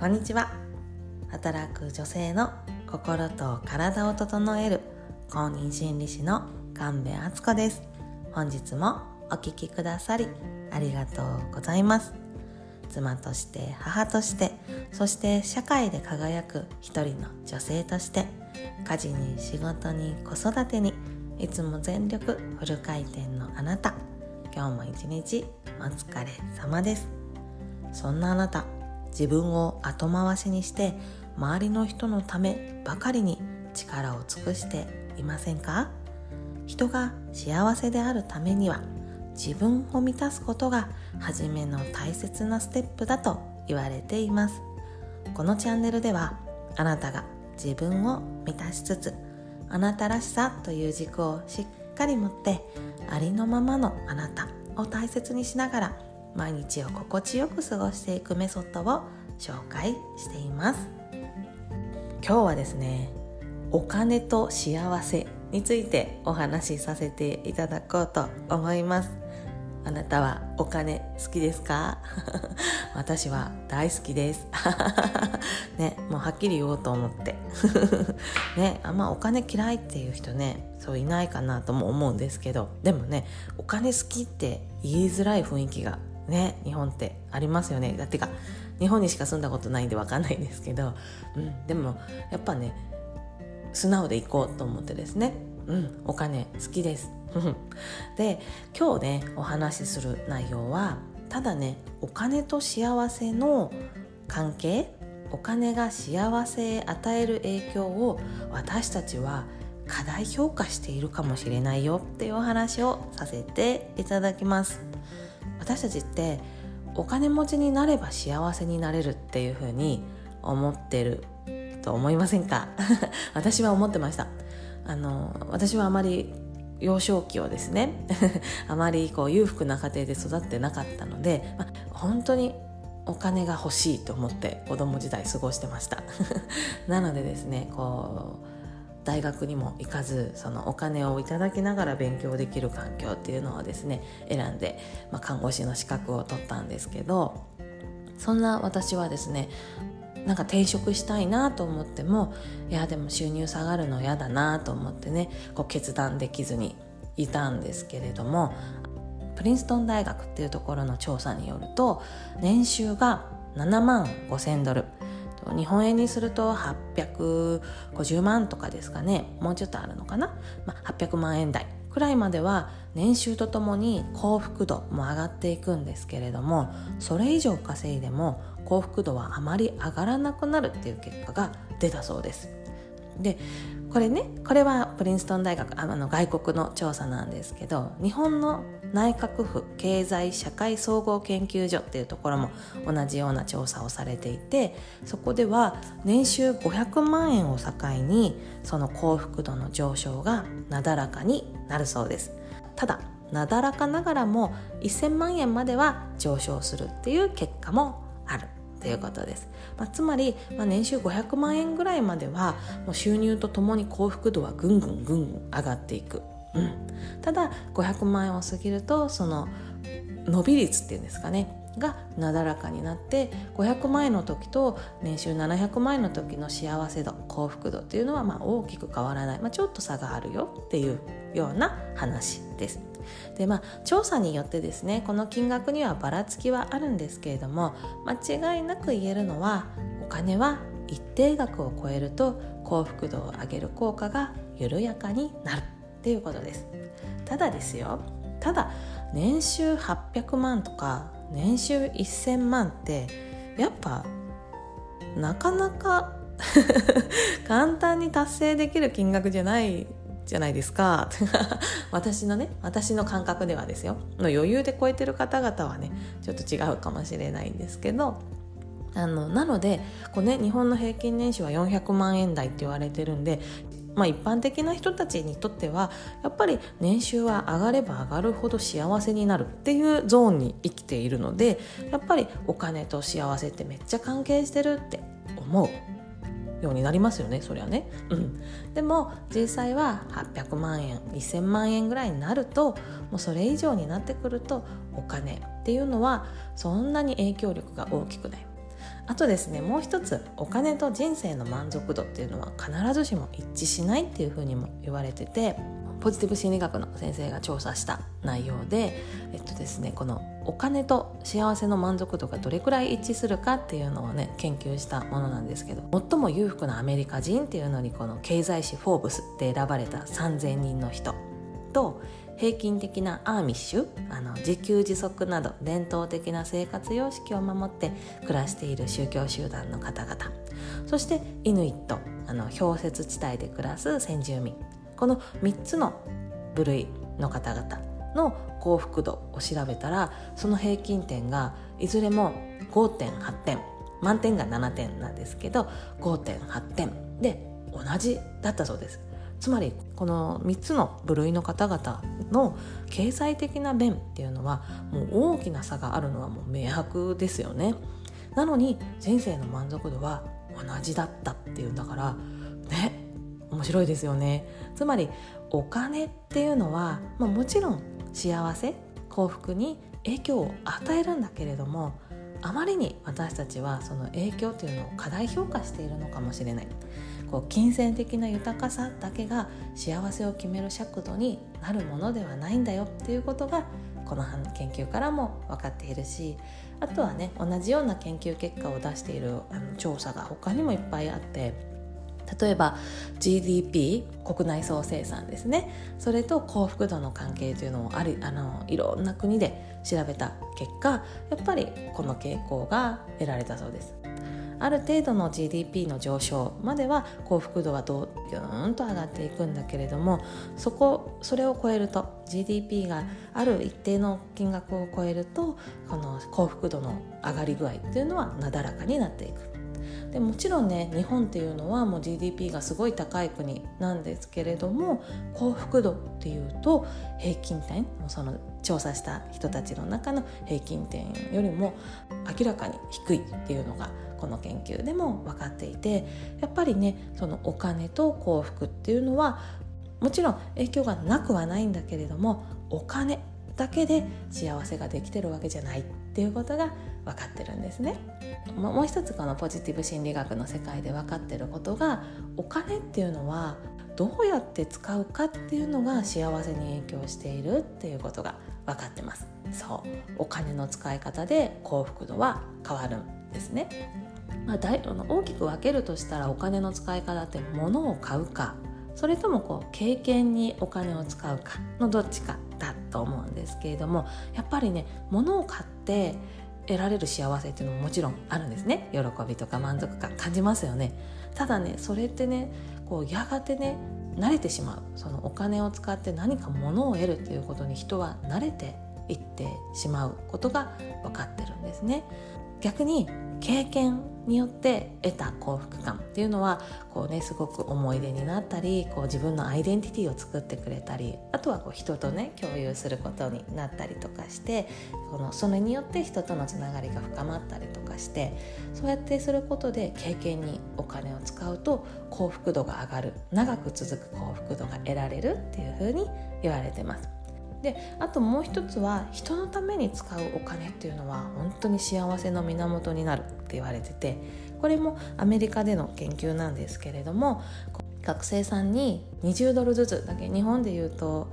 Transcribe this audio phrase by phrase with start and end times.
[0.00, 0.50] こんにちは。
[1.28, 2.50] 働く女性の
[2.90, 4.80] 心と体を整える
[5.28, 7.82] 公認心理師の神戸敦子です。
[8.32, 10.26] 本日もお聴きくださり
[10.72, 12.14] ありがとうございます。
[12.88, 14.52] 妻として母として
[14.90, 18.24] そして社会で輝く一人の女性として
[18.88, 20.94] 家事に仕事に子育てに
[21.38, 23.92] いつも全力フル回転のあなた。
[24.54, 25.44] 今日も一日
[25.78, 27.06] お疲れ様です。
[27.92, 28.64] そんなあなた
[29.10, 30.94] 自分を後回しにして
[31.36, 33.38] 周りの人のためばかりに
[33.74, 34.86] 力を尽くして
[35.16, 35.90] いませんか？
[36.66, 38.80] 人が幸せであるためには
[39.32, 40.88] 自分を満たすことが
[41.18, 44.60] 初めの大切なステップだと言われています。
[45.34, 46.38] このチャンネルでは
[46.76, 47.24] あなたが
[47.54, 49.14] 自分を満たしつつ
[49.68, 52.60] あなたらしさという軸をしっかり持って
[53.08, 55.98] ありのままのあなたを大切にしながら
[56.34, 59.02] 毎日を心地よく過ごしていくメソッドを
[59.38, 60.88] 紹介しています。
[62.22, 63.10] 今日はですね
[63.72, 69.10] お金と幸せについてお話しさせていただこうと思います。
[69.82, 71.98] あなたはお金好きですか？
[72.94, 74.46] 私は大好きです。
[75.78, 77.34] ねもうはっきり言おうと思って。
[78.58, 82.68] ねあんまお金嫌いっていう人ねそういないかなとも思うんですけど。
[82.82, 83.24] でもね
[83.56, 85.98] お金好きって言いづらい雰囲気が
[86.30, 87.94] ね日本ってありますよね。
[87.98, 88.28] だってか
[88.78, 90.94] 日本にしか住んだことないんで分かんないんですけど、
[91.36, 92.00] うん、でも
[92.30, 92.74] やっぱね
[93.72, 95.34] 素直でいこうと思ってですね。
[95.66, 97.10] うんお金好きです。
[98.16, 98.40] で
[98.76, 103.72] 今日ねお話しする内容はただねお金と幸せの
[104.26, 104.92] 関係
[105.32, 108.18] お金が幸せへ与える影響を
[108.50, 109.44] 私たちは
[109.86, 114.80] 過大評価しているかもしれないよっていうお話をさせていただきます。
[115.60, 116.40] 私たちって
[116.94, 120.02] お金持ちになれば幸せになれるっていうふうに
[120.42, 121.24] 思ってる
[121.82, 122.68] と思いませんか？
[123.34, 124.26] 私は思ってました。
[124.86, 126.32] あの私はあまり
[126.80, 127.92] 幼少期をですね
[128.66, 132.54] あまりこう裕福な家庭で育ってなかったので、ま本当に
[133.06, 136.02] お金が欲しいと思って子供時代過ごしてました。
[136.88, 138.49] なのでですねこう
[139.04, 144.78] 大学にも行かずそのお金をいただきながら勉強できる環境っていうのをですね選んで、
[145.10, 147.46] まあ、看護師の資格を取ったんですけど
[148.18, 149.48] そんな私はですね
[150.26, 152.34] なんか転職したいなと思っても
[152.68, 156.76] いやでも収入下がるの嫌だなと思ってねこう決断できずに
[157.16, 158.54] いたんですけれども
[159.36, 162.02] プリンストン大学っていうところの調査によると
[162.40, 163.24] 年収が
[163.56, 164.84] 7万5千ドル。
[165.56, 170.34] 日本円にすると850万とかですかねもうちょっとあるのかな、
[170.66, 182.48] まあ、800万円台くらいまでは年収とともに幸福度も上がっていくんですけれどもそれ以上稼いでも幸福度はあまり上がらなくなるっていう結果が出たそうです。
[183.18, 183.38] で
[183.92, 192.50] これねこれはプリンストン大学あの外国の調査なんですけど日本の内閣府経済社会総合研究所っていうところも
[192.86, 194.74] 同じような調査をされていて
[195.04, 202.32] そこでは年収500万円を境にその幸福度の上昇がなだらかになるそうです。
[202.76, 203.00] ただ
[203.32, 208.48] なだらかながらも1000万円までは上昇するっていう結果もある
[208.80, 212.56] ということです、まあ、つまり、まあ、年収500万円ぐらいまでは
[212.86, 216.22] もう収入とともに幸福度はぐんぐんぐんぐん上がっていく、
[216.54, 216.72] うん、
[217.22, 219.48] ただ500万円を過ぎるとその
[220.26, 231.00] 伸び率っていうんですかねがなだらかになって500万円の時と年収700万円の時の幸せ度幸福度っていうのはま大きく変わらない、まあ、ちょっと差があるよっていう
[231.34, 232.80] ような話です。
[233.36, 237.74] でまあ調査によってですねこの金額にはばらつきはあるんですけれども
[238.04, 239.66] 間違いなく言えるのは
[240.04, 245.62] お金は一定額を超えると幸福度を上げる効果が緩やかになる。
[246.00, 246.66] っていうことです。
[247.26, 248.00] ただですよ。
[248.40, 248.72] ただ
[249.12, 253.06] 年収800万とか年収1000万って
[253.58, 254.04] やっぱ
[255.16, 256.12] なかなか
[257.46, 259.86] 簡単に達成できる金額じゃない
[260.24, 261.10] じゃないですか。
[261.92, 263.96] 私のね私の感覚ではですよ。
[264.18, 265.90] の余裕で超えてる方々はね
[266.22, 268.16] ちょっと違うかもしれないんですけど。
[268.92, 269.80] あのなので
[270.12, 273.38] こう、ね、日本の平均年収は400万円台って言われてるんで
[274.00, 275.90] まあ、一般的な人たちにとっては
[276.22, 281.60] やっぱり年収は上がれば上がるほど幸せになるっていうゾーンに生きているので
[281.92, 285.00] やっぱりお金と幸せってめっちゃ関係してるって
[285.36, 285.68] 思う
[286.64, 288.40] ようになりますよねそりゃね、うん、
[288.72, 292.70] でも実際は800万円1000万円ぐらいになると
[293.10, 294.64] もうそれ以上になってくると
[294.94, 296.24] お金っていうのは
[296.56, 298.46] そんなに影響力が大きくない。
[299.10, 305.56] あとですねもう一つお金と人生の満足度っていうのは必ずしも一致しないっていうふうにも言われてて
[305.98, 309.02] ポジティブ心理学の先生が調査した内容で、
[309.32, 321.16] えっとですね、このお金と幸せの満足度がどれくらい一致するかっていうのをね研究したものなんですけど最も裕福なアメリカ人っていうのにこの経済誌「フォーブス」で選ばれた3,000人の人
[321.72, 322.00] と
[322.40, 327.92] 平均的なアーミッシュあの自給自足など伝統的な生活様式を守って
[328.22, 330.16] 暮らしている宗教集団の方々。
[330.86, 334.56] そしてイヌイットあの氷雪地帯で暮らす先住民。
[334.96, 336.00] この3つの
[336.54, 336.88] 部類
[337.18, 337.78] の方々
[338.16, 342.32] の幸福度を調べたらその平均点がいずれも
[342.72, 343.58] 5.8点
[344.00, 345.68] 満点が7点なんですけど
[346.00, 349.09] 5.8点で同じだったそうです。
[349.40, 352.56] つまりこの3つの部類の方々の
[352.90, 357.74] 経済的な面っていうのはもう大きな差があるのはもう明白ですよね。
[358.36, 360.22] なのに人生の満足度は
[360.54, 362.14] 同じだったっていうんだから
[362.68, 363.04] ね
[363.50, 364.46] 面白いですよね。
[364.76, 365.08] つまり
[365.50, 367.82] お金っていうのは、まあ、もちろん
[368.12, 368.74] 幸せ
[369.08, 371.98] 幸福に影響を与えるんだけれども
[372.42, 376.68] あまりに私たちはその影響というのを過大評価しているのかもしれない。
[377.30, 383.64] こう金銭的な豊かさだけが幸せを決める尺度になるものではないんだよっていうことが
[384.04, 384.24] この
[384.54, 386.36] 研究からも分かっているし
[386.80, 391.54] あとはね同じような研究結果を出しているあの調査が他にもいっぱいあって
[392.40, 392.76] 例えば
[393.18, 395.72] GDP 国内総生産ですね。
[395.98, 401.02] それと幸福度の関係というのをあるあのいろんな国で調べた結果や
[401.34, 403.99] っぱりこの傾向が得られたそうです。
[404.60, 410.20] ある程度の GDP の上昇までは幸福度はどうギューンと上がっていくんだけれども
[410.56, 413.04] そこそれを超えると GDP が
[413.34, 415.58] ある一定の金額を超えると
[415.88, 419.50] この幸福度の上がり具合っていうのはなだらかになっていく。
[420.12, 425.02] でもちろんね日本っていうのはもう GDP がすごい高い国なんですけれども
[425.34, 426.86] 幸福度っていうと
[427.18, 431.74] 平均点その調査した人たちの中の平均点よりも
[432.38, 433.90] 明らかに低いっていうのが
[434.20, 436.06] この研究でも分かっていて
[436.40, 439.40] やっぱりねそのお金と幸福っていうのは
[440.00, 443.18] もちろん影響がなくはないんだけれどもお金
[443.56, 445.84] だけで幸せができてるわけじゃないっ
[446.14, 446.72] ていうことが
[447.04, 447.96] 分かってるんですね。
[448.56, 452.02] もう一つこのポジティブ心理学の世界で分かってることが
[452.36, 453.56] お金っていうのは
[453.96, 459.26] どうやって使うかっていうのが幸せに影響しているっていうことが分かってます。
[459.52, 459.88] そう。
[460.16, 463.68] お金の使い方で幸福度は変わるんですね、
[464.46, 468.54] まあ、大大きく分けるとしたらお金の使い方って物を買うか
[468.94, 476.14] それともこう経験にお金を使うかのどっちかだと思うんですけれどもやっぱりね物を買って
[476.66, 478.88] 得られる幸せっていうのももちろんあるんですね。
[478.92, 480.92] 喜びとか満足感感じますよね。
[481.34, 482.52] ただねそれってね
[482.88, 483.76] こうやがてね
[484.16, 484.82] 慣れてしまう。
[484.96, 488.76] そのお金を使って何か物を得るっていうことに人は慣れて
[489.08, 492.04] いってしまうことが分かってるんですね。
[492.60, 493.08] 逆に
[493.40, 496.60] 経験によって得た幸福感っていうのは
[496.92, 504.68] こう、ね、すごく思い出になったりこう自分のアイデンティティを作ってくれたりあとはこう人とね共有することになったりとかして
[505.10, 508.32] このそれによって人とのつながりが深まったりとかして
[508.74, 516.06] そうやってすることで経験にお金を使うと幸福度が上がる長く続く幸福度が得られるっていうふうに
[516.42, 517.19] 言われてます。
[517.62, 524.16] であともう一つは人のために使うお金っていうのは本当に幸せの源になるって言われてて
[524.60, 527.42] これもアメリカでの研究なんですけれども
[528.02, 531.30] 学生さんに20ドルずつだけ日本でいうと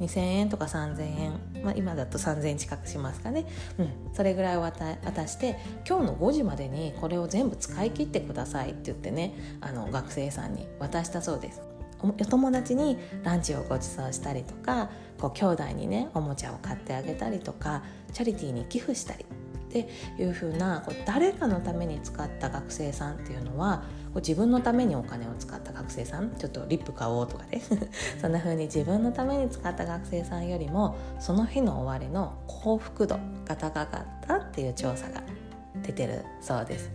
[0.00, 3.46] 2000円とか3000円、まあ、今だと3000円近くしますかね、
[3.78, 11.62] うん、それぐらいを渡して今日の5時までにこれを全部使い切ってくださいって言ってねあの学生さんに渡したそうです。
[12.02, 19.88] お友達にランチをご馳走したりとかこう兄弟にねおもちゃを買ってあげたりとかチャリティーに寄付したりって
[20.22, 27.60] いう風なこう誰かのために使った学生さんっていうのはこう自分のためにお金を使った学生さんちょっとリップ買おうとかね
[28.20, 35.22] そんな風に自分のために使った学生さんよりもその日の終わりの幸福度が高かったっていう調査が
[35.82, 36.90] 出てるそうです。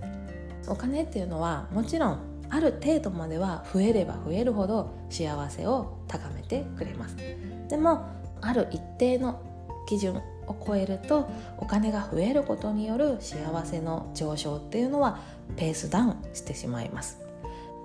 [0.68, 2.20] お金っていうのはもちろん
[2.52, 7.16] ある程度までは増えれば増えるほど幸せを高めてくれます。
[7.70, 8.06] でも
[8.42, 9.42] ある一定の
[9.88, 10.18] 基準
[10.48, 15.20] を超えるとお金が増えることによる幸せの上昇っていうのは
[15.56, 17.20] ペースダウンしてしまいます。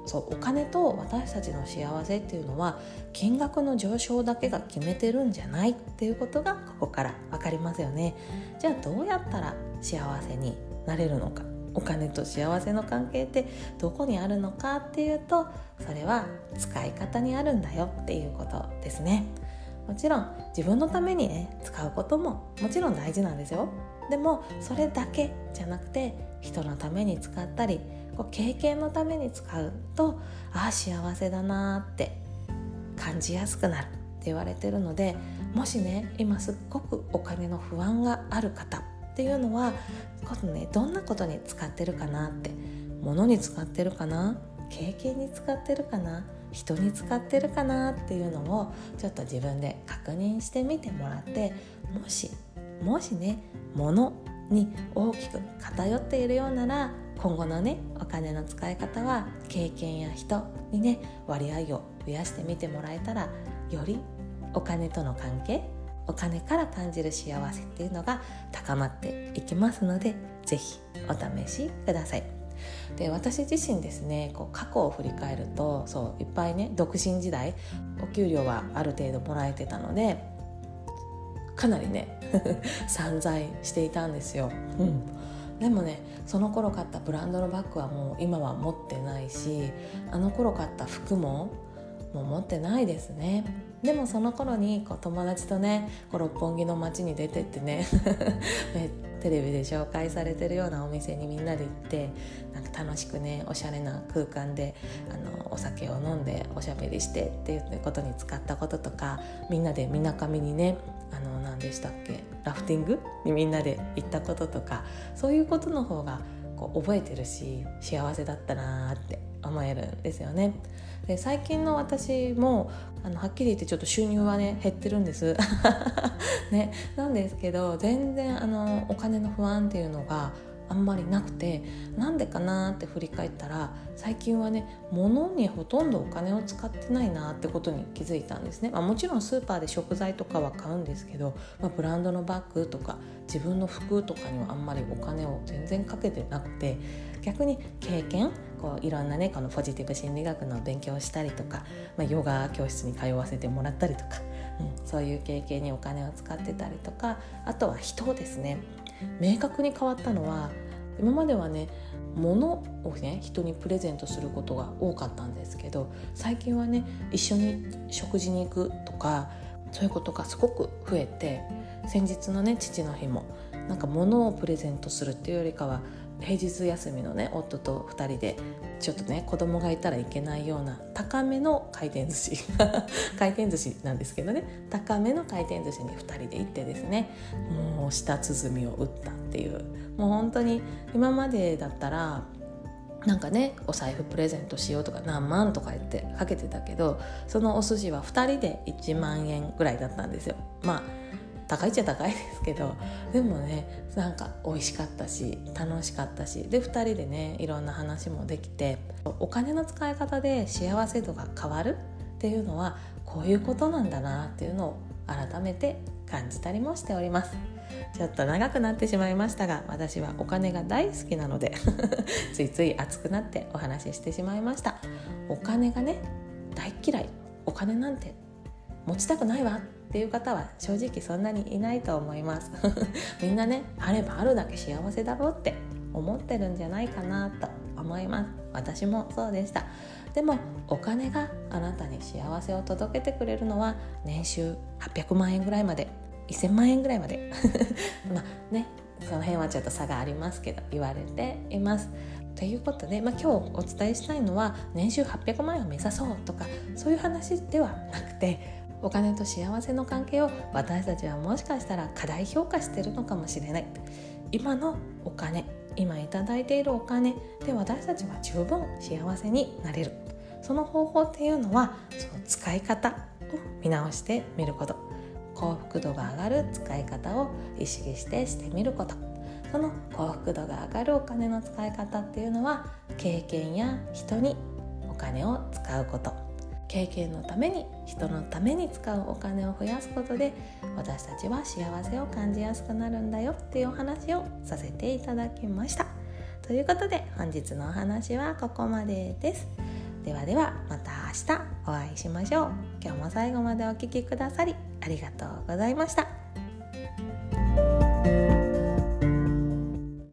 [0.05, 2.79] そうお金と私たちの幸せっていうのは
[3.13, 8.15] 金額の上昇だけが決めてるんじゃないっていうことがここから分かりますよね。
[8.61, 10.57] じゃあどうやったら幸せに
[10.87, 11.56] なれるのか。
[11.77, 13.47] お金と幸せの関係って
[13.79, 15.47] どこにあるのかっていうと
[15.87, 16.27] それは
[16.59, 19.25] 使い方にあるんだよっていうことですね。
[19.87, 23.69] もちろん自分のためにね使うことももちろん大事なんですよ。
[24.11, 27.81] でもそれだけじゃなくて人のために使ったり
[28.17, 30.19] こう経験のために使うと
[30.53, 32.17] ああ幸せだなって
[32.97, 35.17] 感じやすくなるって言われてるので
[35.55, 38.83] もしね今すっごくお金の不安がある方
[39.17, 39.73] っていうのは
[40.23, 42.51] 今度ねどんなことに使ってるかなって
[43.01, 44.37] 物に使ってるかな
[44.69, 51.55] 経験に使ってるかな人に使ってるかなっていうのをちょっと自分で確認してみてもらって
[51.99, 52.31] もし
[52.83, 53.39] もしね
[53.75, 54.13] 物
[54.51, 60.43] に大きく偏っているようなら今後のねお金の使い方は経験や人
[60.73, 63.31] にね割合を増やしてみてもらえたら
[63.71, 63.99] より
[64.53, 65.63] お金との関係
[66.07, 68.21] お金から感じる幸せっていうのが
[68.53, 71.15] 高まっていきますので是非お
[71.47, 72.23] 試しください。
[72.97, 77.55] で私自身ですねこう過去を振り返るとそういっぱいね独身時代
[78.03, 80.17] お給料はある程度もらえてたので
[81.55, 82.21] かなりね
[82.89, 84.51] 散財していたんですよ。
[84.79, 85.03] うん
[85.59, 89.71] でもねその頃買ったブランドのバッグはもう今は持ってないし
[90.11, 91.51] あの頃買った服も
[92.13, 93.45] もう持ってないですね
[93.83, 97.87] でもその頃にこう友達とねこう六本木の街に出てってね
[99.21, 102.11] テレビで紹介されてるようなお店にみんなで行って
[102.55, 104.75] なんか楽しくねおしゃれな空間で
[105.11, 110.79] あのお酒を飲んでおしゃべりしてっていうことに使ったこととかみんなでみなかみにね
[111.13, 116.21] あの何でしたっけラフティングにみんなで行ったこととかそういうことの方が
[116.57, 120.55] こう覚えてるし幸せだったなって思えるんですよね。
[121.07, 122.71] で最近の私も
[123.05, 125.37] あのはっきり言ってちょっと収入はね減ってるんです。
[126.51, 130.33] ね、なんですけど全然あのお金の不安っていうのが
[130.69, 131.63] あんまりなくて
[131.97, 146.79] なんでかなって振り返ったら最近はね物にほとんどお金を使ってないなってことに気づいたんですね、まあ、もちろんスーパーで食材とかは買うんですけど、まあ、ブランドのバッグとか自分の服とかにはあんまりお金を全然かけてなくて
[147.23, 148.31] 逆に経験
[148.61, 151.65] こういろんなねこのポジティブ心理学の勉強をしたりとか、
[151.97, 154.21] まあ、ヨガ教室に通わせてもらったりとか、
[154.61, 158.59] うん、そういう経験にお金を使ってたりとかあとは人ですね。
[159.21, 160.51] 明確に変わったのは
[160.99, 161.69] 今まではね
[162.15, 169.31] 物をね人にプレゼントすることが多かったんですけど最近はね一緒に食事に行くとか
[169.73, 171.43] そういうことがすごく増えて
[171.89, 173.25] 先日のね父の日も
[173.69, 175.83] なんか物をプレゼントするっていうよりかは
[176.21, 178.37] 平日休みのね夫と2人で
[178.79, 182.37] ちょっとね子供がいたらいけないような高めの回転寿司。
[183.19, 184.67] 回転寿司なんですけどね。
[184.71, 187.11] 高めの回転寿司に2人で行ってですね
[187.77, 189.65] もう舌鼓を打ったっていう。
[189.97, 190.63] もう本当に
[190.95, 192.25] 今までだったら
[193.07, 200.37] なんかねお財布プレゼントしようとか何万とか言ってかけてたけどそのお寿司は2人で1万円ぐらいだったんですよ。
[200.63, 200.83] まあ
[201.49, 202.77] 高いっちゃ高いですけど
[203.13, 211.77] でもねなんか美味しかったし楽しかったしで2人でねいろんな話もできてお金の使い方で幸せ度が変わる
[212.17, 215.79] っていうのはこういうことなんだなっていうのを改めて
[216.11, 217.37] 感じたりもしております。
[217.97, 221.53] ちょっと長くなってしまいましたが私はお金が大好きなので
[222.33, 224.77] ついつい熱くなってお話ししてしまいました。
[225.29, 226.03] お金がね
[226.55, 227.09] 大嫌い。
[227.45, 228.15] お金なんて
[228.87, 229.61] 持ちたくないわ。
[229.89, 232.51] っていう方は正直そんなにいないと思います。
[233.23, 235.55] みんなねあればあるだけ幸せだろうって
[235.93, 237.49] 思ってるんじゃないかなと
[237.81, 238.31] 思います。
[238.53, 239.65] 私もそうでした。
[240.15, 240.39] でも
[240.69, 245.89] お金があなたに幸せを届けてくれるのは年収800万円ぐらいまで
[246.29, 247.31] 1000万円ぐらいまで。
[248.13, 248.67] まあね
[249.01, 251.91] その辺はちょっと差がありますけど言われています。
[252.35, 263.67] ということで、まあ、今日お伝えしたいのは年収800万円を目指そうとかそういう話ではなくてお金と幸せの関係を私たちはもしかしたら過大評価してるのかもしれない。
[264.33, 265.45] 今のお金
[265.77, 267.15] 今頂いているお金
[267.45, 269.93] で私たちは十分幸せになれる。
[270.43, 272.93] その方法っていうのはその使い方を
[273.63, 274.77] 見直してみること。
[275.35, 278.95] 幸福度が上がる使い方を意識してしてみること。
[279.53, 282.67] その幸福度が上がるお金の使い方っていうのは
[282.97, 284.37] 経験や人に
[284.89, 286.26] お金を使うこと。
[286.69, 290.33] 経験のために人のために使うお金を増やすことで
[290.77, 295.87] 私たちは幸せを感じやすくなるんだよっていうお話をさせていただきました。
[296.43, 299.49] ということで本日のお話はここまでです。
[300.05, 301.57] ではではまた明日。
[301.67, 302.51] お会いしましょう。
[302.81, 306.26] 今日も最後までお聴きくださりありがとうございました。